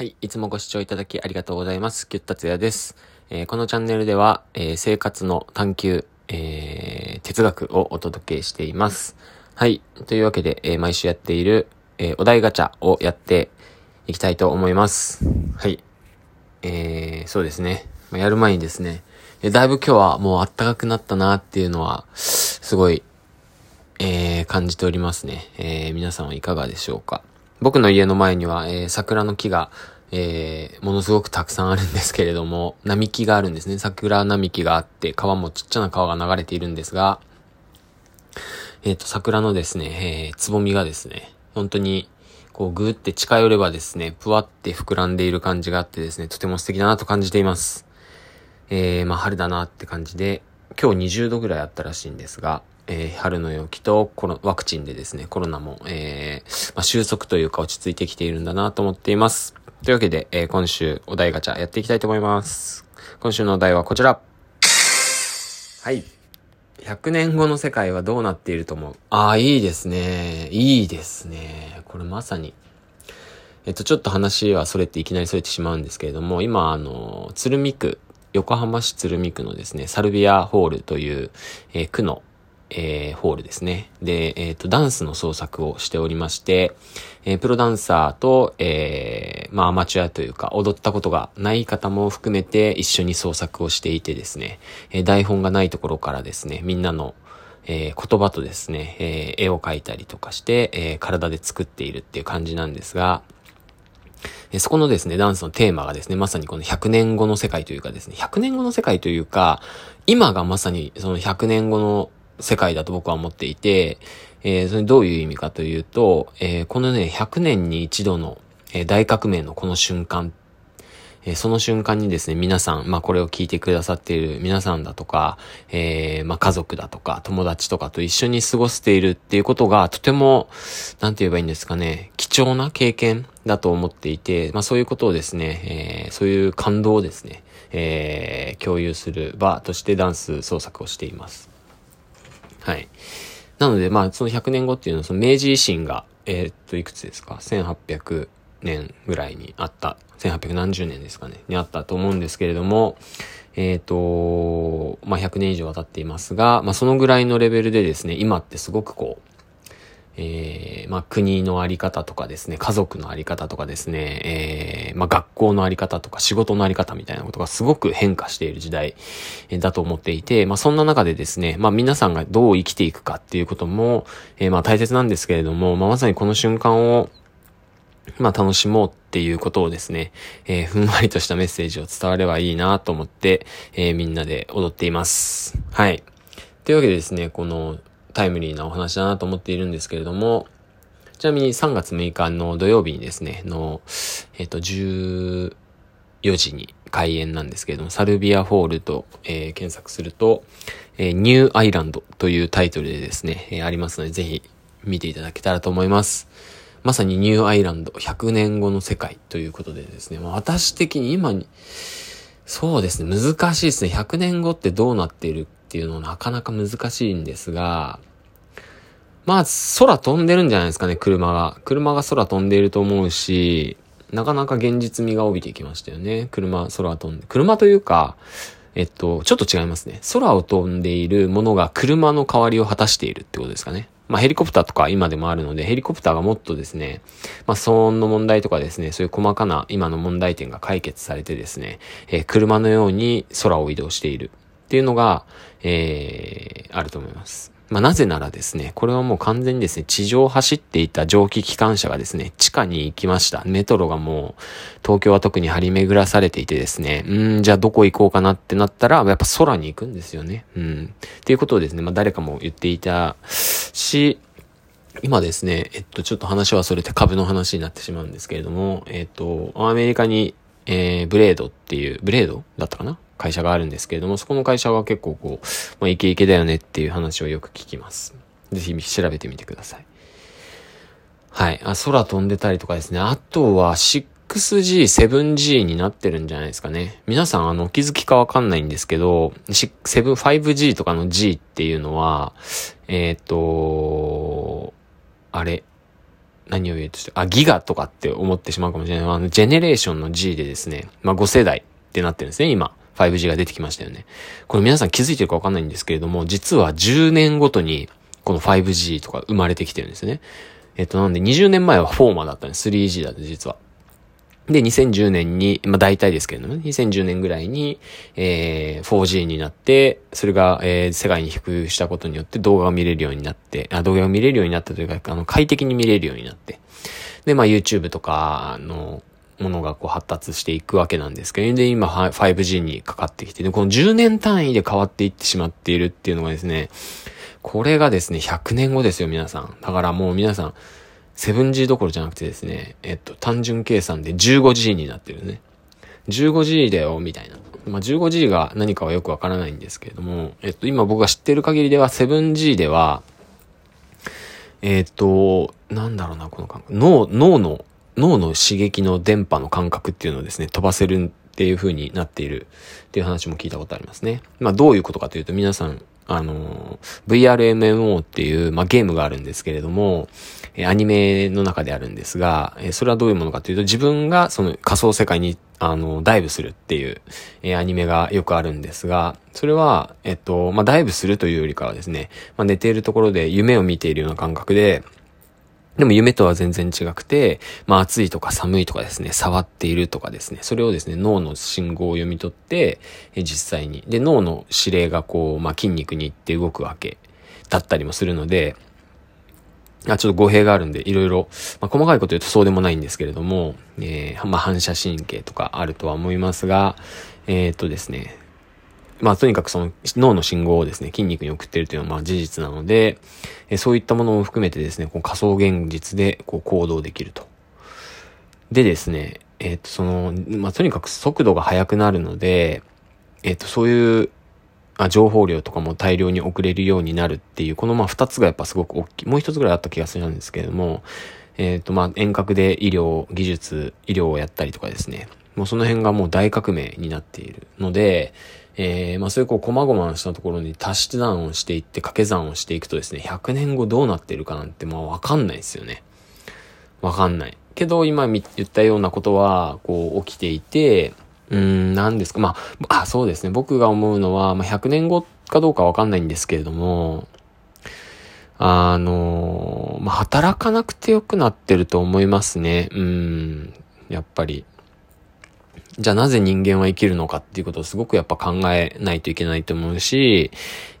[0.00, 0.16] はい。
[0.22, 2.06] いつもご視聴いただきありがとうございます。
[2.08, 2.96] ギュッタツヤです。
[3.28, 9.14] えー、このチャンネルでは、えー、生活の探求、えー、哲学をお届けしています。
[9.54, 9.82] はい。
[10.06, 11.66] というわけで、え毎週やっている、
[11.98, 13.50] えお題ガチャをやって
[14.06, 15.22] いきたいと思います。
[15.58, 15.84] はい。
[16.62, 17.86] えーそうですね。
[18.10, 19.02] まやる前にですね、
[19.42, 23.02] えだいぶ今日はもう暖かくなったなっていうのは、すごい、
[23.98, 25.50] え感じておりますね。
[25.58, 27.20] え皆さんはいかがでしょうか。
[27.60, 29.70] 僕の家の前には、えー、桜の木が、
[30.12, 33.78] えー、ものすごくたくさんあるんですけれども、 並木があるんですね。
[33.78, 37.20] 桜並木があって、川もちっちゃな川が流れているんですが、
[38.82, 42.08] えっ、ー、と、桜のですね、えー、つぼみがですね、本当に、
[42.54, 47.84] こう、ぐーって近寄ればですね、ぷわって膨らんでいる感じがあってですね、とても素敵だなと感じています。
[48.70, 50.42] えー、まあ、春だなって感じで、
[50.80, 59.54] 今日20度ぐらいあったらしいんですが、えー、春の陽気とこのワクチンでですね、コロナも、えー、まあ、収束というか落ち着いてきているんだなと思っています。
[59.84, 62.84] というわけで、えー、今週お題ガチャやっていきたいと思います。
[63.20, 64.18] 今週のお題はこちら。
[65.82, 66.02] はい。
[66.80, 68.96] 100年後の世界はどうなっていると思う？
[69.10, 70.48] ああ、いいですね。
[70.50, 71.82] いいですね。
[71.84, 72.54] これまさに。
[73.66, 78.00] えっと、ちょっと話はそれっていきなりそれてしまうんですけれども、今、あの、鶴見区、
[78.32, 81.30] 横浜市鶴見区のですね、サルビアホールという、
[81.72, 82.22] えー、区の
[82.70, 83.90] えー、ホールですね。
[84.02, 86.72] で、えっ、ー、と、ダンスの創作をしておりまして、
[87.24, 94.58] えー、プロダンサーと、えー、まあ、アマチュアというか、踊ったことがない方も含めて一緒に創作をしていてですね、
[94.90, 97.14] えー、台本がないところからですね、みんなの、
[97.66, 103.22] えー、言葉とですね、えー、絵を描いたりとかして、えー、体で作っているっていう感じなんですが、
[104.58, 109.62] そこのですね、ダンスのテーマがですね、まさにこの100年後の世界というかですね、100年後の世界というか、
[110.06, 112.10] 今がまさにその100年後の
[112.40, 113.98] 世界だと僕は思っていて、
[114.42, 118.38] えー、それどういう意味かというと、えー、このね、100年に一度の、
[118.72, 120.32] えー、大革命のこの瞬間、
[121.24, 125.36] えー、その瞬間にですね、皆さん、まあこれを聞いてくださっている皆さんだとか、
[125.68, 130.48] えー、まあ家族だとか、友達とかと一緒に過ごしているっていうことが、とても、
[131.00, 141.49] なんて言えばいいんですかね、貴重な経験だと思っていて、まあそういうことをですね、えー、そういう感動をですね、えー、共有する場としてダンス創作をしています。
[142.60, 142.88] はい。
[143.58, 148.28] なので、まあ、その100年後っていうのは、その明治維新が、えー、っと、いくつですか ?1800
[148.62, 152.96] 年ぐらいにあった、1800何十年ですかね、にあったと思うんですけれども、
[153.56, 159.29] えっ、と、まあ、100年以上経っていますが、まあ、そのぐらいのレベルでですね、今ってすごくこう、
[160.16, 168.96] えー、まあ、国のあり方とかですね、家族のあり方とかですね、えー、まあ、学校のあり方とか仕事のあり方みたいなことがすごく変化している時代
[169.58, 174.06] だと思っていて、まあ、そんな中でですね、まあ、皆さんがどう生きていくかっていうことも、
[174.38, 177.08] えー、まあ、大切なんですけれども、まあ、まさにこの瞬間を、
[178.18, 180.12] まあ、楽しもうっていうことをですね、
[180.46, 185.58] えー、ふんわりとしたメッセージを伝わればいいなと思って、えー、みんなで踊っています。
[185.72, 186.02] はい。
[186.64, 187.78] というわけでですね、この
[188.12, 190.46] タイムリーなお話だなと思っているんですけれども、
[191.18, 193.82] ちなみに3月6日の土曜日にですね、の、
[194.38, 195.52] えっ、と、14
[196.22, 200.44] 時に開演なんですけれども、サルビアホールと、えー、検索すると、
[200.96, 204.42] えー、ニューアイランドというタイトルでですね、えー、ありますので、ぜひ
[204.84, 206.28] 見ていただけたらと思います。
[206.82, 211.46] まさにニューアイランド、100年後の世界ということでですね、ま、私的に今に、
[212.50, 213.92] そうですね、難しいですね。
[213.94, 218.00] 100年後ってどうなっているっていうのなかなか難しいんですが、
[219.24, 219.44] まあ、
[219.78, 221.60] 空飛んでるんじゃないですかね、車が。
[221.64, 223.76] 車が空飛んでいると思うし、
[224.10, 226.26] なかなか現実味が帯びてきましたよね。
[226.32, 227.26] 車、空飛んで。
[227.28, 228.16] 車というか、
[228.74, 230.00] えっと、ちょっと違いますね。
[230.12, 233.88] 空を飛んでいるものが車の代わりを果たしているってことですかね。
[234.10, 237.00] まあヘリコプターとか今でもあるので、ヘリコプターがもっとですね、
[237.46, 241.78] まあ騒音の問題とかですね、そういう細かな今の問題点が解決されてですね、
[242.08, 244.32] えー、車のように空を移動している
[244.64, 245.24] っていうのが、
[245.62, 247.52] えー、あると思います。
[247.70, 253.44] まあ、なぜならですね、これはもう完全にですね、地上を走っていた蒸気機関車がですね、地下に行きました。
[253.46, 254.42] メトロがもう、
[254.82, 260.44] 東京は特に張り巡らされていてですね、うん、じゃあどこ行こうかなってなったら、やっぱ空に行くんですよね。
[260.56, 260.94] うん。
[260.94, 264.18] っていうことをですね、まあ、誰かも言っていたし、
[265.02, 270.34] 今ですね、えっと、ちょっと話はそれて株の話になってしまうんですけれども、えっと、アメリカに、
[270.66, 275.46] えー、ブレードっていう、ブレードだったかな会社があるんですけれども、そこの会社は結構こう、
[275.78, 278.14] まあ、イケイケだよねっていう話をよく聞きます。
[278.50, 279.84] ぜひ調べてみてください。
[281.28, 281.60] はい。
[281.62, 282.98] あ、空飛んでたりとかですね。
[282.98, 287.02] あとは 6G、7G になってるんじゃないですかね。
[287.06, 292.32] 皆さん、あの、お気づきかわかんないんですけど、7、5G とかの G っていうのは、
[292.88, 294.72] えっ、ー、と、
[295.30, 295.62] あれ、
[296.48, 299.08] 何を言うとして、あ、ギガとかって思ってしまうかもしれない。
[299.10, 302.72] あの、ジェネレーションの G でですね、まあ5世代ってなってるんですね、今。
[303.00, 304.04] 5G が出てきましたよね。
[304.46, 307.88] これ皆さん気づいてるかわかんないんですけれども、実は10年ごとに
[308.24, 310.20] この 5G とか生まれてきてるんですね。
[310.76, 312.68] えっと、なんで20年前はフォーマだったんです。
[312.68, 313.56] 3G だって実は。
[314.46, 317.78] で、2010年に、まあ大体ですけれどもね、2010年ぐらいに、
[318.16, 326.58] えー、4G になって、それが、えー、世界に普及したことによって動画が見れるようになって、あ、動画が見れるようになったというか、あの、快適に見れるようになって、
[327.26, 329.02] で、まあ YouTube とかあの、
[329.40, 336.70] ものがこう発達していくわけなんですけど、で、今 5G にかかってきて、で、この10年単位で変わっていってしまっているっていうのがですね、
[337.42, 339.56] これがですね、100年後ですよ、皆さん。
[339.60, 340.54] だからもう皆さん、
[341.16, 345.40] 7G どころじゃなくてですね、えっと、単純計算で 15G になってるね。
[346.08, 347.36] 15G だよ、みたいな。
[347.66, 353.02] まあ、15G が何かはよくわからないんですけれども、えっと、今僕が知ってる限りでは 7G では、
[354.62, 356.74] えっと、なんだろうな、この感覚。
[356.74, 357.64] 脳、脳の、
[358.00, 362.46] 脳の刺激の電波の感覚っていうのをですね、飛ばせるっていう風になっている
[362.86, 364.22] っていう話も聞いたことありますね。
[364.40, 370.08] まあ、どういうことかというと、皆さん、あの、VRMMO っていう、まあ、ゲームがあるんですけれども、
[370.56, 377.00] えアニメの中であるんですが、えそれはどういうものかというと、自分がその仮想世界に、あの、ダイブするっていう、
[377.42, 384.82] えアニメがよくあるんですが、それは、えっと、まあ、ダイブするというよりかはですね、まあ、寝ているところで夢を見ているような感覚で、
[385.76, 392.80] でも夢とは全然違くて、まあ暑いとか寒いとかですね、触っているとかですね、それをですね、脳の信号を読み取って、
[393.14, 393.84] え実際に。
[393.86, 396.98] で、脳の指令がこう、まあ筋肉に行って動くわけ
[397.48, 398.56] だったりもするので、
[399.88, 401.28] あ、ちょっと語弊があるんで、いろいろ、
[401.60, 406.76] まあ、細かいこと言うとそうでもないんですけれども、えー、まあ、反射神経とかあるとは思いますが、
[407.26, 408.16] えー、っとですね、
[409.00, 412.98] まあ、とにかくその脳の信号をですね、筋肉に送っているというのはまあ事実なので、
[413.48, 417.26] えそういったものも含めてですね、こう仮想現実でこう行動できると。
[418.52, 422.62] でですね、えっ、と、その、まあ、とにかく速度が速くなるので、
[423.22, 424.10] えっ、と、そういう
[424.76, 429.08] あ情報量とかも大量に送れるようになるっていう、このまあ二つがやっぱすごく大きい。
[429.08, 430.82] もう一つぐらいあった気がするんですけれども、
[431.38, 435.08] えっ、ー、とまあ遠隔で医療、技術、医療をやったりとかですね。
[435.36, 438.12] もうその辺がもう大革命になっているので、
[438.56, 445.82] えー、まあそういうこう、細々したところに足し算をしていって、掛け算をしていくとですね、100年後どうなってるかなんてまあわかんないですよね。
[446.80, 447.36] わかんない。
[447.54, 450.94] けど今言ったようなことは、こう起きていて、
[451.30, 452.20] うーん、何ですか。
[452.20, 452.36] ま
[452.68, 453.30] あ、あ、そうですね。
[453.30, 457.06] 僕が思うのは、まあ、100年後かどうかわかんないんですけれども、
[458.38, 462.68] あの、まあ、働かなくてよくなってると思いますね。
[462.72, 463.54] うん、
[463.88, 464.44] やっぱり。
[465.78, 470.30] じゃあなぜ人間は生きるのかっていうことをすごくやっぱ考えないといけないと思うし、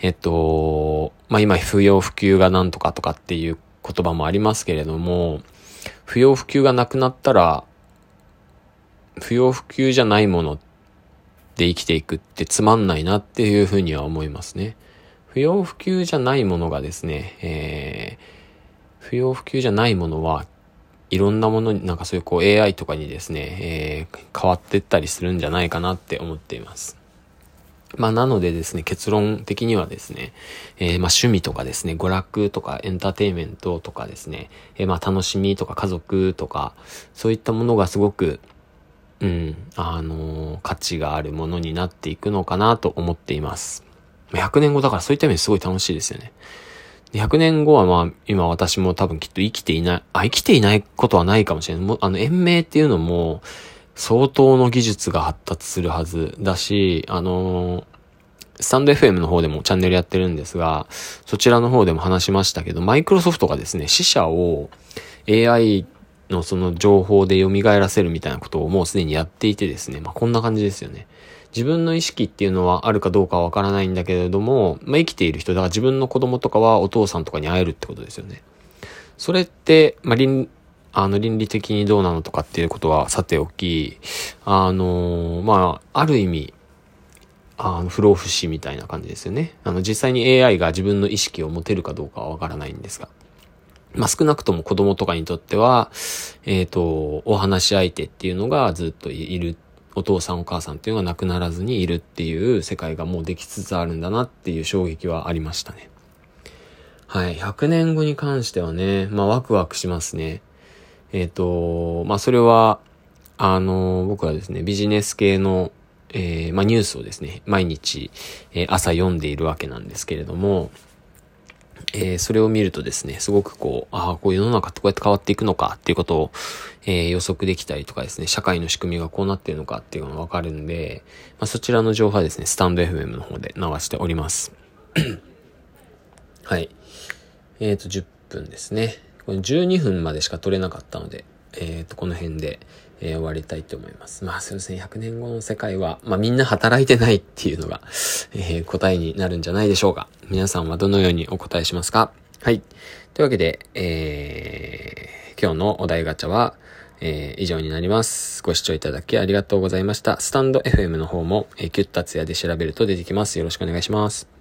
[0.00, 5.40] えっと、まあ、今不要不急がなんとかとかっていう言葉もありますけれども、
[6.04, 7.64] 不要不急がなくなったら、
[9.20, 10.58] 不要不急じゃないもの
[11.56, 14.76] で生きていくってつまんないなっていうふうには思いますね。
[15.26, 20.46] 不要不急じゃないものがですね、えー、不要不急じゃないものは
[21.10, 26.96] いろんなものに、なんかそういうこう AI とかにですね、えー、変わってったりするんじゃないかなって思っています。
[27.96, 30.32] まあなのでですね、結論的にはですね、
[30.78, 36.74] えー、まあ趣味とかですね、娯楽とかエンターテインメントとかですね、えー、まあ楽しみとか家族とか、
[37.14, 38.40] そういったものがすごく、
[39.20, 43.84] うん、あのー、価値があるものになっていくのかなと思っています。
[44.32, 46.32] 100年後だからそういった意味ですごい楽しいですよね。
[47.12, 51.84] 100年後はまあ、今私も多分きっと生きていない、あ、生きていないことはないかもしれない。
[51.84, 53.42] もう、あの、延命っていうのも、
[53.94, 57.84] 相当の技術が発達するはずだし、あのー、
[58.60, 64.70] スタンド FM の方でもチャンネルやってるんですが、そちらの方でも話しましたけど、マイクロソフトがですね、死者を
[65.28, 65.86] AI
[66.30, 71.06] のその情報で蘇らせるみたいなことをもうすでにやっていてですね、まあこんな感じですよね。
[71.54, 78.42] 自分の意識っていうのはあるかどうかはわからないんだけれども、まあ生きている人、だから自分の子供とかはお父さんとかに会えるってことですよね。
[79.16, 80.48] それって、まあ倫、
[80.92, 83.98] あの倫理的にどうなのとかっていうことはさておき、
[84.44, 86.54] あの、まあ、ある意味、
[87.56, 89.54] あの、不老不死みたいな感じですよね。
[89.64, 93.08] あの、実際に AI が自分の意識を持てるかどうかはわからないんですが。
[93.94, 95.90] まあ、少なくとも子供とかにとっては、
[96.44, 99.56] えっ、ー、と、お話し相手っていうのがずっといる、
[99.98, 105.90] お父さんお母さんっていうのが亡くならずにいるっていう世界がもうできつつあるんだなっていう衝撃はありましたね。
[107.06, 107.36] はい。
[107.36, 110.42] 100年後に関してはね、まあ、ワクワクしますね。
[111.12, 112.80] えっ、ー、と、まあ、それは、
[113.38, 115.72] あの、僕はですね、ビジネス系の、
[116.10, 118.10] えー、まあ、ニュースをですね、毎日、
[118.52, 120.70] えー、朝読んでいるわけなんですけれども、
[121.94, 126.30] えー、それを見るとですね、すごくこう、ああ、こう世の中ってこうやって変わっていくのかっていうことを、
[126.84, 131.02] えー、予測できたりとかですね、社会の仕組みがこうなってるのかっていうのがわかるんで、
[131.38, 134.52] まあ、そちらの情報はですね、スタンド FM の方で流しております。
[136.44, 136.68] はい。
[137.60, 138.94] えっ、ー、と、10分ですね。
[139.24, 142.60] これ12分までしか撮れなかったので、えっ、と、この辺で、
[143.00, 144.24] えー、終わりたいと思います。
[144.24, 147.80] まあそうですね、100年後の世界は、まあみんな働いてないっていうのが、
[148.32, 150.08] えー、答えになるんじゃないでしょうか。
[150.28, 152.10] 皆さんはどのようにお答えしますか？
[152.42, 152.60] はい。
[153.14, 156.54] というわけで、えー、今日のお題ガチャは、
[157.00, 158.42] えー、以上になります。
[158.42, 160.20] ご視聴いただきありがとうございました。
[160.20, 163.38] スタンド FM の方も、えー、キュッタツヤで調べると出てきます。
[163.38, 164.37] よろしくお願いします。